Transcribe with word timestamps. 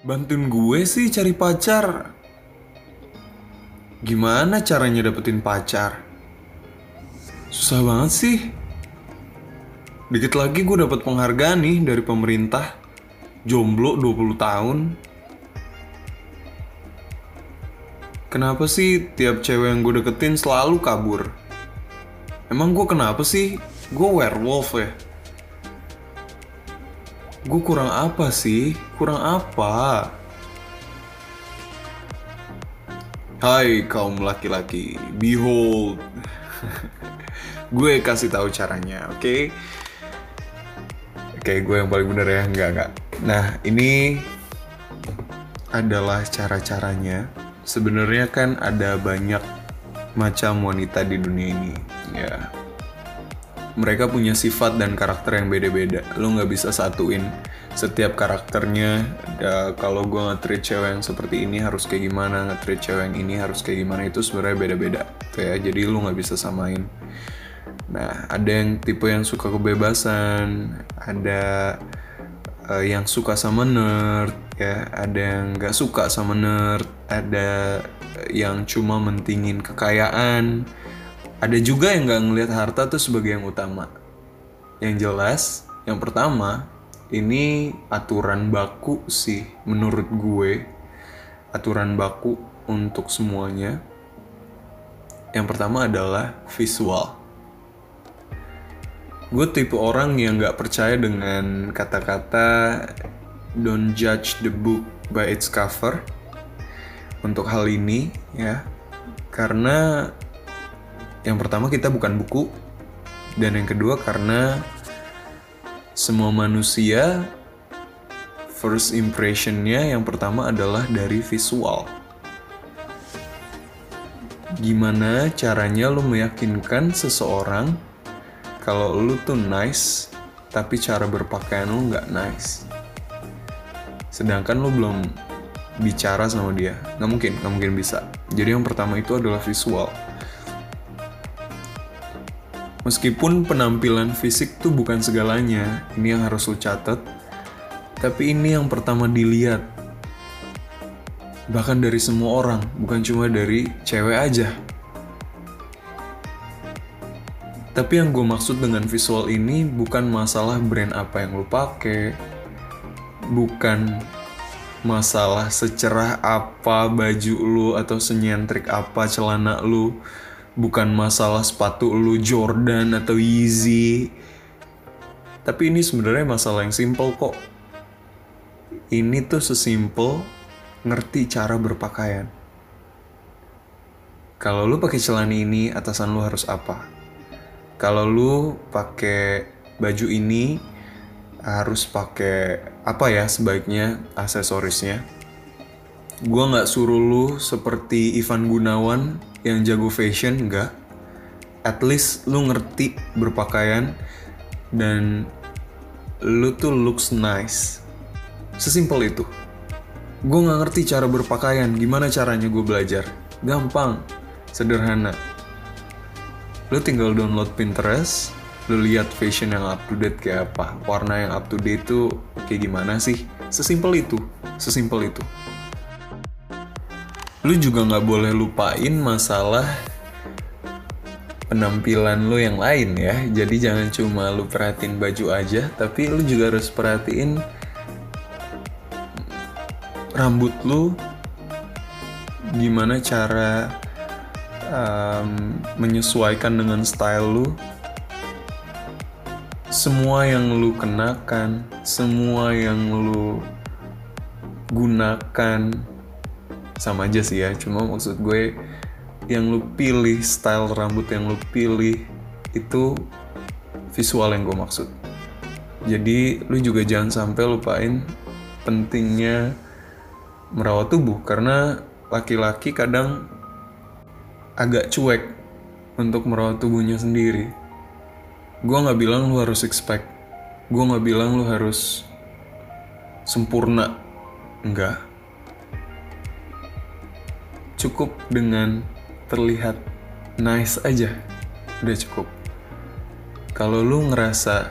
Bantuin 0.00 0.48
gue 0.48 0.88
sih 0.88 1.12
cari 1.12 1.36
pacar. 1.36 2.08
Gimana 4.00 4.64
caranya 4.64 5.12
dapetin 5.12 5.44
pacar? 5.44 6.00
Susah 7.52 7.84
banget 7.84 8.12
sih. 8.16 8.38
Dikit 10.08 10.40
lagi 10.40 10.64
gue 10.64 10.80
dapet 10.80 11.04
penghargaan 11.04 11.60
nih 11.60 11.84
dari 11.84 12.00
pemerintah. 12.00 12.80
Jomblo 13.44 14.00
20 14.00 14.40
tahun. 14.40 14.78
Kenapa 18.32 18.64
sih 18.72 19.04
tiap 19.12 19.44
cewek 19.44 19.68
yang 19.68 19.84
gue 19.84 20.00
deketin 20.00 20.40
selalu 20.40 20.80
kabur? 20.80 21.28
Emang 22.48 22.72
gue 22.72 22.88
kenapa 22.88 23.20
sih? 23.20 23.60
Gue 23.92 24.08
werewolf 24.08 24.80
ya? 24.80 24.88
Gue 27.50 27.66
kurang 27.66 27.90
apa 27.90 28.30
sih? 28.30 28.78
Kurang 28.94 29.18
apa? 29.18 30.06
Hai 33.42 33.90
kaum 33.90 34.22
laki-laki, 34.22 34.94
behold. 35.18 35.98
gue 37.74 37.98
kasih 38.06 38.30
tahu 38.30 38.54
caranya, 38.54 39.10
oke? 39.10 39.18
Okay? 39.18 39.40
Oke, 41.42 41.66
gue 41.66 41.74
yang 41.82 41.90
paling 41.90 42.06
bener 42.06 42.30
ya, 42.30 42.42
enggak 42.46 42.68
enggak. 42.70 42.90
Nah, 43.26 43.58
ini 43.66 44.22
adalah 45.74 46.22
cara-caranya. 46.22 47.26
Sebenarnya 47.66 48.30
kan 48.30 48.62
ada 48.62 48.94
banyak 48.94 49.42
macam 50.14 50.70
wanita 50.70 51.02
di 51.02 51.18
dunia 51.18 51.50
ini, 51.50 51.74
ya. 52.14 52.59
Mereka 53.80 54.12
punya 54.12 54.36
sifat 54.36 54.76
dan 54.76 54.92
karakter 54.92 55.40
yang 55.40 55.48
beda-beda. 55.48 56.04
Lo 56.20 56.28
nggak 56.36 56.52
bisa 56.52 56.68
satuin 56.68 57.24
setiap 57.72 58.12
karakternya. 58.12 59.08
Ya, 59.40 59.72
kalau 59.72 60.04
gue 60.04 60.20
nge-treat 60.20 60.60
cewek 60.60 60.90
yang 61.00 61.02
seperti 61.02 61.48
ini 61.48 61.64
harus 61.64 61.88
kayak 61.88 62.12
gimana, 62.12 62.52
nge-treat 62.52 62.80
cewek 62.84 63.02
yang 63.08 63.16
ini 63.16 63.34
harus 63.40 63.64
kayak 63.64 63.80
gimana 63.80 64.02
itu 64.04 64.20
sebenarnya 64.20 64.56
beda-beda. 64.60 65.02
Kayak 65.32 65.64
jadi 65.64 65.80
lo 65.88 66.04
nggak 66.04 66.18
bisa 66.20 66.36
samain. 66.36 66.84
Nah, 67.88 68.28
ada 68.28 68.50
yang 68.50 68.78
tipe 68.78 69.08
yang 69.08 69.24
suka 69.26 69.50
kebebasan, 69.50 70.78
ada 71.00 71.74
uh, 72.70 72.84
yang 72.84 73.08
suka 73.08 73.34
sama 73.34 73.66
nerd, 73.66 74.36
ya, 74.54 74.86
ada 74.94 75.18
yang 75.18 75.58
nggak 75.58 75.74
suka 75.74 76.06
sama 76.06 76.38
nerd, 76.38 76.86
ada 77.10 77.82
yang 78.30 78.62
cuma 78.62 79.02
mentingin 79.02 79.58
kekayaan, 79.58 80.68
ada 81.40 81.58
juga 81.58 81.96
yang 81.96 82.04
nggak 82.06 82.22
ngelihat 82.28 82.52
harta 82.52 82.86
tuh 82.86 83.00
sebagai 83.00 83.34
yang 83.34 83.48
utama. 83.48 83.88
Yang 84.78 84.94
jelas, 85.00 85.42
yang 85.88 85.96
pertama 85.96 86.68
ini 87.08 87.74
aturan 87.88 88.52
baku 88.52 89.02
sih 89.08 89.48
menurut 89.64 90.08
gue, 90.12 90.52
aturan 91.50 91.96
baku 91.96 92.36
untuk 92.68 93.08
semuanya. 93.08 93.80
Yang 95.32 95.46
pertama 95.56 95.88
adalah 95.88 96.38
visual 96.52 97.20
gue 99.30 99.46
tipe 99.54 99.78
orang 99.78 100.18
yang 100.18 100.42
gak 100.42 100.58
percaya 100.58 100.98
dengan 100.98 101.70
kata-kata 101.70 102.82
don't 103.54 103.94
judge 103.94 104.34
the 104.42 104.50
book 104.50 104.82
by 105.14 105.22
its 105.22 105.46
cover 105.46 106.02
untuk 107.22 107.46
hal 107.46 107.70
ini 107.70 108.10
ya 108.34 108.66
karena 109.30 110.10
yang 111.24 111.36
pertama 111.36 111.68
kita 111.68 111.92
bukan 111.92 112.16
buku. 112.20 112.48
Dan 113.38 113.54
yang 113.54 113.68
kedua 113.68 113.94
karena 113.94 114.58
semua 115.94 116.34
manusia 116.34 117.22
first 118.50 118.92
impressionnya 118.92 119.94
yang 119.94 120.02
pertama 120.02 120.50
adalah 120.50 120.84
dari 120.90 121.22
visual. 121.22 121.86
Gimana 124.60 125.30
caranya 125.32 125.88
lo 125.88 126.02
meyakinkan 126.04 126.92
seseorang 126.92 127.72
kalau 128.60 128.98
lu 128.98 129.16
tuh 129.24 129.38
nice 129.38 130.10
tapi 130.50 130.76
cara 130.76 131.06
berpakaian 131.06 131.70
lu 131.70 131.94
nggak 131.94 132.10
nice? 132.10 132.66
Sedangkan 134.10 134.58
lu 134.58 134.74
belum 134.74 135.06
bicara 135.80 136.26
sama 136.26 136.50
dia. 136.52 136.74
Nggak 136.98 137.08
mungkin 137.08 137.32
nggak 137.40 137.52
mungkin 137.54 137.72
bisa. 137.78 138.04
Jadi 138.34 138.58
yang 138.58 138.66
pertama 138.66 138.98
itu 138.98 139.16
adalah 139.16 139.38
visual 139.40 140.09
meskipun 142.84 143.44
penampilan 143.44 144.16
fisik 144.16 144.56
tuh 144.60 144.72
bukan 144.72 145.04
segalanya 145.04 145.84
ini 145.96 146.16
yang 146.16 146.24
harus 146.24 146.48
lu 146.48 146.56
catat. 146.56 147.00
Tapi 148.00 148.32
ini 148.32 148.56
yang 148.56 148.68
pertama 148.72 149.04
dilihat. 149.04 149.60
Bahkan 151.50 151.82
dari 151.82 152.00
semua 152.00 152.40
orang 152.40 152.62
bukan 152.78 153.04
cuma 153.04 153.26
dari 153.28 153.68
cewek 153.84 154.16
aja. 154.16 154.48
Tapi 157.70 158.02
yang 158.02 158.10
gue 158.10 158.26
maksud 158.26 158.58
dengan 158.58 158.82
visual 158.82 159.30
ini 159.30 159.62
bukan 159.62 160.10
masalah 160.10 160.58
brand 160.58 160.90
apa 160.90 161.22
yang 161.22 161.38
lo 161.38 161.46
pakai, 161.46 162.12
bukan 163.30 164.00
masalah 164.82 165.52
secerah 165.52 166.18
apa 166.18 166.88
baju 166.88 167.34
lu 167.40 167.68
atau 167.76 168.00
senyentrik 168.00 168.66
apa 168.66 169.06
celana 169.06 169.62
lu, 169.62 169.96
bukan 170.60 170.92
masalah 170.92 171.40
sepatu 171.40 171.88
lu 171.88 172.20
Jordan 172.20 172.92
atau 172.92 173.16
Yeezy. 173.16 174.12
Tapi 175.40 175.72
ini 175.72 175.80
sebenarnya 175.80 176.28
masalah 176.28 176.68
yang 176.68 176.76
simple 176.76 177.16
kok. 177.16 177.32
Ini 178.92 179.24
tuh 179.24 179.40
sesimpel 179.40 180.20
ngerti 180.84 181.24
cara 181.32 181.56
berpakaian. 181.56 182.28
Kalau 184.36 184.68
lu 184.68 184.76
pakai 184.76 185.00
celana 185.00 185.32
ini, 185.32 185.72
atasan 185.72 186.12
lu 186.12 186.20
harus 186.20 186.44
apa? 186.44 187.00
kalau 187.80 188.04
lu 188.04 188.60
pakai 188.68 189.48
baju 189.80 190.06
ini 190.12 190.60
harus 191.40 191.88
pakai 191.88 192.60
apa 192.84 193.08
ya 193.08 193.24
sebaiknya 193.24 194.04
aksesorisnya 194.12 195.00
gue 196.20 196.44
nggak 196.44 196.68
suruh 196.68 197.00
lu 197.00 197.40
seperti 197.40 198.20
Ivan 198.20 198.52
Gunawan 198.52 199.16
yang 199.46 199.64
jago 199.64 199.88
fashion 199.88 200.48
enggak. 200.48 200.72
At 201.60 201.84
least 201.84 202.24
lu 202.24 202.48
ngerti 202.48 202.96
berpakaian 203.16 203.92
dan 204.72 205.28
lu 206.24 206.52
tuh 206.56 206.72
looks 206.72 207.12
nice. 207.12 207.84
Sesimpel 208.56 209.12
itu. 209.12 209.24
Gue 210.24 210.40
nggak 210.44 210.58
ngerti 210.64 210.80
cara 210.88 211.08
berpakaian. 211.08 211.72
Gimana 211.76 212.12
caranya 212.12 212.48
gue 212.48 212.64
belajar? 212.64 213.04
Gampang. 213.40 214.00
Sederhana. 214.52 215.12
Lu 216.68 216.80
tinggal 216.80 217.16
download 217.16 217.52
Pinterest 217.56 218.36
lu 218.70 218.86
lihat 218.86 219.10
fashion 219.10 219.50
yang 219.50 219.66
up 219.66 219.82
to 219.90 219.98
date 219.98 220.22
kayak 220.22 220.54
apa 220.54 220.78
warna 220.86 221.26
yang 221.26 221.32
up 221.34 221.50
to 221.50 221.58
date 221.58 221.82
tuh 221.88 222.06
kayak 222.46 222.68
gimana 222.68 223.02
sih? 223.02 223.26
Sesimpel 223.50 224.06
itu. 224.06 224.14
Sesimpel 224.60 225.10
itu 225.10 225.22
lu 227.40 227.56
juga 227.56 227.88
nggak 227.88 228.04
boleh 228.04 228.32
lupain 228.36 228.92
masalah 229.00 229.64
penampilan 231.48 232.28
lu 232.28 232.36
yang 232.36 232.60
lain 232.60 232.94
ya. 233.00 233.16
Jadi 233.32 233.56
jangan 233.56 233.88
cuma 233.88 234.28
lu 234.28 234.44
perhatiin 234.44 235.00
baju 235.00 235.32
aja 235.32 235.72
tapi 235.74 236.06
lu 236.06 236.20
juga 236.20 236.52
harus 236.52 236.68
perhatiin 236.68 237.40
rambut 240.12 240.52
lu 240.68 240.92
gimana 242.60 243.00
cara 243.00 243.72
um, 244.68 245.56
menyesuaikan 245.80 246.60
dengan 246.60 246.84
style 246.84 247.24
lu. 247.24 247.46
Semua 249.72 250.28
yang 250.28 250.60
lu 250.60 250.76
kenakan 250.76 251.64
semua 251.86 252.52
yang 252.52 252.90
lu 252.90 253.40
gunakan 254.70 255.72
sama 256.80 257.04
aja 257.04 257.20
sih 257.20 257.44
ya 257.44 257.52
cuma 257.52 257.84
maksud 257.84 258.16
gue 258.24 258.56
yang 259.28 259.52
lu 259.52 259.60
pilih 259.76 260.24
style 260.24 260.72
rambut 260.72 261.04
yang 261.12 261.28
lu 261.28 261.36
pilih 261.52 262.00
itu 262.56 262.96
visual 263.92 264.32
yang 264.32 264.48
gue 264.48 264.56
maksud 264.56 264.88
jadi 265.84 266.40
lu 266.48 266.56
juga 266.64 266.80
jangan 266.80 267.12
sampai 267.12 267.44
lupain 267.44 268.00
pentingnya 268.64 269.52
merawat 270.56 270.88
tubuh 270.88 271.20
karena 271.22 271.84
laki-laki 272.10 272.74
kadang 272.74 273.28
agak 274.58 274.92
cuek 274.92 275.22
untuk 275.96 276.28
merawat 276.28 276.60
tubuhnya 276.60 277.00
sendiri. 277.00 277.48
Gue 278.60 278.76
nggak 278.76 278.98
bilang 279.00 279.32
lu 279.32 279.40
harus 279.40 279.64
expect. 279.64 280.04
Gue 280.68 280.82
nggak 280.84 281.04
bilang 281.04 281.40
lu 281.40 281.44
harus 281.48 282.04
sempurna. 283.24 283.96
Enggak. 284.60 285.09
Cukup 287.80 288.12
dengan 288.28 288.84
terlihat 289.32 289.72
nice 290.36 290.76
aja. 290.84 291.16
Udah 291.80 291.96
cukup. 291.96 292.28
Kalau 293.56 293.80
lu 293.80 294.12
ngerasa 294.12 294.68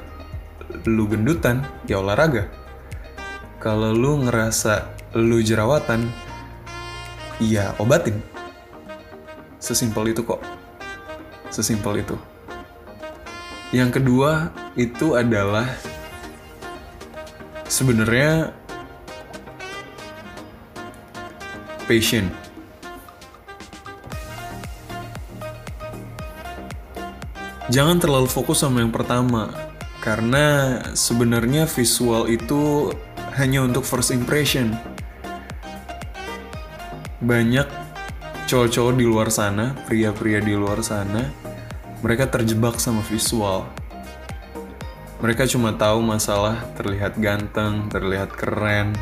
lu 0.86 1.10
gendutan, 1.10 1.66
ya 1.90 1.98
olahraga. 2.06 2.54
Kalau 3.58 3.98
lu 3.98 4.30
ngerasa 4.30 4.94
lu 5.18 5.42
jerawatan, 5.42 6.06
iya 7.42 7.74
obatin. 7.82 8.22
Sesimpel 9.58 10.14
itu 10.14 10.22
kok. 10.22 10.46
Sesimpel 11.50 12.06
itu. 12.06 12.14
Yang 13.74 13.98
kedua 13.98 14.54
itu 14.78 15.18
adalah 15.18 15.66
sebenarnya 17.66 18.54
patient. 21.90 22.49
Jangan 27.70 28.02
terlalu 28.02 28.26
fokus 28.26 28.66
sama 28.66 28.82
yang 28.82 28.90
pertama, 28.90 29.54
karena 30.02 30.82
sebenarnya 30.98 31.70
visual 31.70 32.26
itu 32.26 32.90
hanya 33.38 33.62
untuk 33.62 33.86
first 33.86 34.10
impression. 34.10 34.74
Banyak 37.22 37.70
cowok-cowok 38.50 38.94
di 38.98 39.06
luar 39.06 39.30
sana, 39.30 39.78
pria-pria 39.86 40.42
di 40.42 40.58
luar 40.58 40.82
sana, 40.82 41.30
mereka 42.02 42.26
terjebak 42.26 42.82
sama 42.82 43.06
visual. 43.06 43.70
Mereka 45.22 45.46
cuma 45.46 45.70
tahu 45.70 46.02
masalah 46.02 46.66
terlihat 46.74 47.22
ganteng, 47.22 47.86
terlihat 47.94 48.34
keren, 48.34 48.98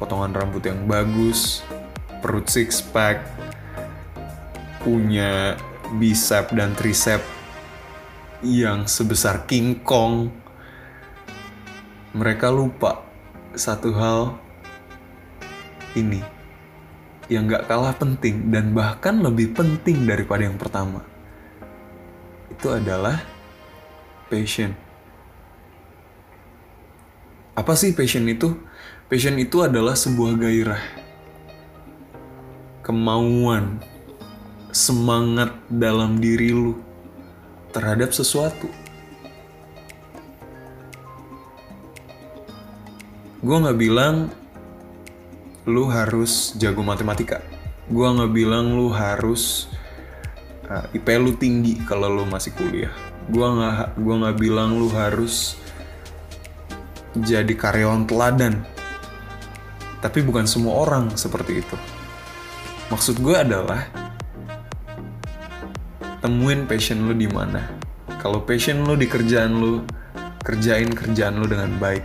potongan 0.00 0.32
rambut 0.32 0.64
yang 0.64 0.88
bagus, 0.88 1.60
perut 2.24 2.48
six 2.48 2.80
pack, 2.80 3.20
punya 4.80 5.60
bicep 6.00 6.56
dan 6.56 6.72
tricep 6.72 7.20
yang 8.40 8.88
sebesar 8.88 9.44
King 9.44 9.80
Kong. 9.84 10.32
Mereka 12.16 12.50
lupa 12.50 13.06
satu 13.54 13.94
hal 13.94 14.34
ini 15.94 16.24
yang 17.30 17.46
gak 17.46 17.70
kalah 17.70 17.94
penting 17.94 18.50
dan 18.50 18.74
bahkan 18.74 19.22
lebih 19.22 19.54
penting 19.54 20.02
daripada 20.02 20.42
yang 20.42 20.58
pertama. 20.58 21.06
Itu 22.50 22.74
adalah 22.74 23.22
passion. 24.26 24.74
Apa 27.54 27.78
sih 27.78 27.94
passion 27.94 28.26
itu? 28.26 28.58
Passion 29.06 29.38
itu 29.38 29.62
adalah 29.62 29.94
sebuah 29.94 30.34
gairah. 30.42 30.82
Kemauan, 32.82 33.78
semangat 34.74 35.54
dalam 35.70 36.18
diri 36.18 36.50
lu 36.50 36.89
terhadap 37.70 38.10
sesuatu. 38.14 38.68
Gue 43.40 43.56
nggak 43.56 43.78
bilang 43.80 44.28
lu 45.64 45.88
harus 45.88 46.52
jago 46.60 46.84
matematika. 46.84 47.40
Gue 47.88 48.04
nggak 48.04 48.32
bilang 48.36 48.76
lu 48.76 48.92
harus 48.92 49.70
uh, 50.70 50.86
IP 50.94 51.08
lu 51.18 51.34
tinggi 51.34 51.80
kalau 51.82 52.12
lu 52.12 52.24
masih 52.28 52.54
kuliah. 52.54 52.92
Gue 53.30 53.46
nggak 53.46 53.98
gua 54.00 54.14
nggak 54.26 54.38
bilang 54.38 54.78
lu 54.78 54.88
harus 54.90 55.58
jadi 57.18 57.50
karyawan 57.50 58.06
teladan. 58.06 58.62
Tapi 60.00 60.24
bukan 60.24 60.48
semua 60.48 60.80
orang 60.80 61.12
seperti 61.18 61.60
itu. 61.60 61.76
Maksud 62.88 63.20
gue 63.22 63.36
adalah 63.36 64.09
temuin 66.20 66.68
passion 66.68 67.08
lu 67.08 67.16
di 67.16 67.24
mana. 67.24 67.64
Kalau 68.20 68.44
passion 68.44 68.84
lu 68.84 68.92
di 68.92 69.08
kerjaan 69.08 69.56
lu, 69.56 69.80
kerjain 70.44 70.92
kerjaan 70.92 71.40
lu 71.40 71.48
dengan 71.48 71.72
baik. 71.80 72.04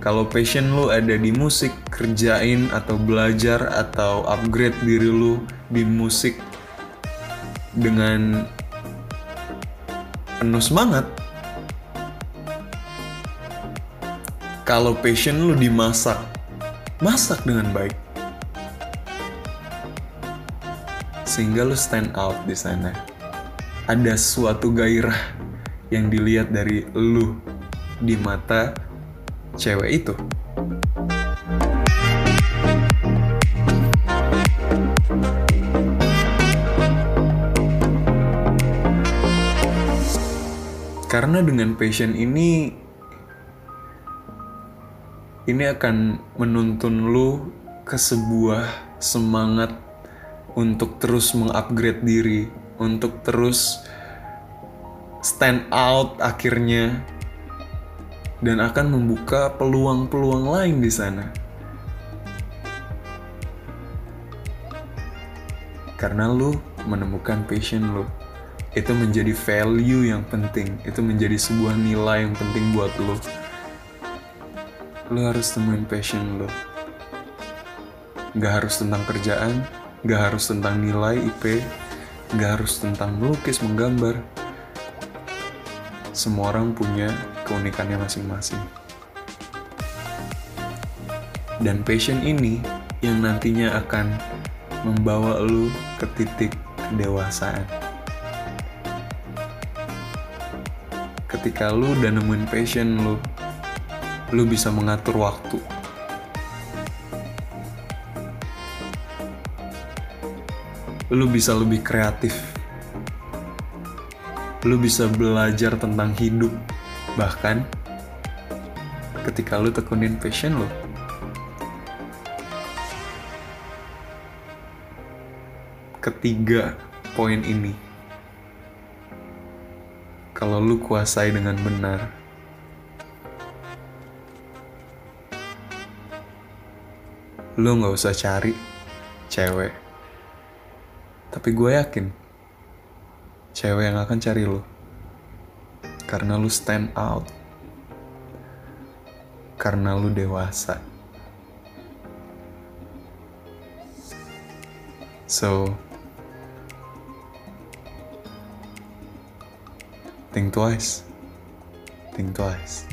Kalau 0.00 0.24
passion 0.24 0.72
lu 0.72 0.88
ada 0.88 1.14
di 1.14 1.30
musik, 1.30 1.70
kerjain 1.92 2.72
atau 2.72 2.96
belajar 2.96 3.60
atau 3.70 4.24
upgrade 4.24 4.74
diri 4.82 5.12
lu 5.12 5.44
di 5.68 5.84
musik 5.84 6.40
dengan 7.76 8.48
penuh 10.40 10.64
semangat. 10.64 11.04
Kalau 14.64 14.96
passion 14.96 15.36
lu 15.44 15.52
dimasak, 15.52 16.16
masak 17.04 17.44
dengan 17.44 17.68
baik. 17.76 17.94
Sehingga 21.28 21.68
lu 21.68 21.76
stand 21.76 22.16
out 22.16 22.36
di 22.48 22.56
sana 22.56 23.11
ada 23.90 24.14
suatu 24.14 24.70
gairah 24.70 25.34
yang 25.90 26.06
dilihat 26.06 26.54
dari 26.54 26.86
lu 26.94 27.34
di 27.98 28.14
mata 28.14 28.70
cewek 29.58 29.90
itu. 29.90 30.14
Karena 41.10 41.44
dengan 41.44 41.76
passion 41.76 42.16
ini 42.16 42.72
ini 45.50 45.64
akan 45.68 46.22
menuntun 46.38 47.10
lu 47.10 47.50
ke 47.82 47.98
sebuah 47.98 48.96
semangat 49.02 49.74
untuk 50.54 51.02
terus 51.02 51.34
mengupgrade 51.34 52.00
diri, 52.06 52.61
untuk 52.82 53.22
terus 53.22 53.86
stand 55.22 55.70
out 55.70 56.18
akhirnya 56.18 56.98
dan 58.42 58.58
akan 58.58 58.98
membuka 58.98 59.54
peluang-peluang 59.54 60.50
lain 60.50 60.76
di 60.82 60.90
sana. 60.90 61.30
Karena 65.94 66.26
lu 66.26 66.58
menemukan 66.90 67.46
passion 67.46 67.94
lu. 67.94 68.04
Itu 68.74 68.90
menjadi 68.90 69.30
value 69.30 70.10
yang 70.10 70.26
penting. 70.26 70.82
Itu 70.82 70.98
menjadi 70.98 71.38
sebuah 71.38 71.78
nilai 71.78 72.26
yang 72.26 72.34
penting 72.34 72.74
buat 72.74 72.90
lu. 72.98 73.14
Lu 75.14 75.22
harus 75.22 75.54
temuin 75.54 75.86
passion 75.86 76.42
lu. 76.42 76.48
Gak 78.34 78.64
harus 78.64 78.82
tentang 78.82 79.06
kerjaan, 79.06 79.62
gak 80.02 80.32
harus 80.32 80.50
tentang 80.50 80.82
nilai 80.82 81.20
IP, 81.20 81.62
Gak 82.32 82.56
harus 82.56 82.80
tentang 82.80 83.20
melukis, 83.20 83.60
menggambar. 83.60 84.16
Semua 86.16 86.48
orang 86.48 86.72
punya 86.72 87.12
keunikannya 87.44 88.00
masing-masing. 88.00 88.56
Dan 91.60 91.84
passion 91.84 92.24
ini 92.24 92.64
yang 93.04 93.20
nantinya 93.20 93.76
akan 93.84 94.16
membawa 94.80 95.44
lu 95.44 95.68
ke 96.00 96.08
titik 96.16 96.56
kedewasaan. 96.88 97.68
Ketika 101.28 101.68
lu 101.68 101.92
udah 102.00 102.16
nemuin 102.16 102.48
passion 102.48 102.96
lu, 102.96 103.20
lu 104.32 104.48
bisa 104.48 104.72
mengatur 104.72 105.20
waktu 105.20 105.81
lu 111.12 111.28
bisa 111.28 111.52
lebih 111.52 111.84
kreatif. 111.84 112.32
Lu 114.64 114.80
bisa 114.80 115.04
belajar 115.12 115.76
tentang 115.76 116.16
hidup. 116.16 116.56
Bahkan 117.20 117.68
ketika 119.28 119.60
lu 119.60 119.68
tekunin 119.68 120.16
passion 120.16 120.56
lu. 120.56 120.68
Ketiga 126.00 126.80
poin 127.12 127.44
ini. 127.44 127.76
Kalau 130.32 130.64
lu 130.64 130.80
kuasai 130.80 131.28
dengan 131.28 131.54
benar, 131.60 132.08
lu 137.60 137.78
nggak 137.78 137.94
usah 137.94 138.16
cari 138.16 138.56
cewek 139.30 139.81
tapi 141.32 141.56
gue 141.56 141.72
yakin 141.72 142.12
cewek 143.56 143.88
yang 143.88 143.96
akan 143.96 144.20
cari 144.20 144.44
lo 144.44 144.60
karena 146.04 146.36
lu 146.36 146.52
stand 146.52 146.92
out 146.92 147.24
karena 149.56 149.96
lu 149.96 150.12
dewasa. 150.12 150.76
So 155.24 155.72
think 160.36 160.52
twice. 160.52 161.08
Think 162.12 162.36
twice 162.36 162.91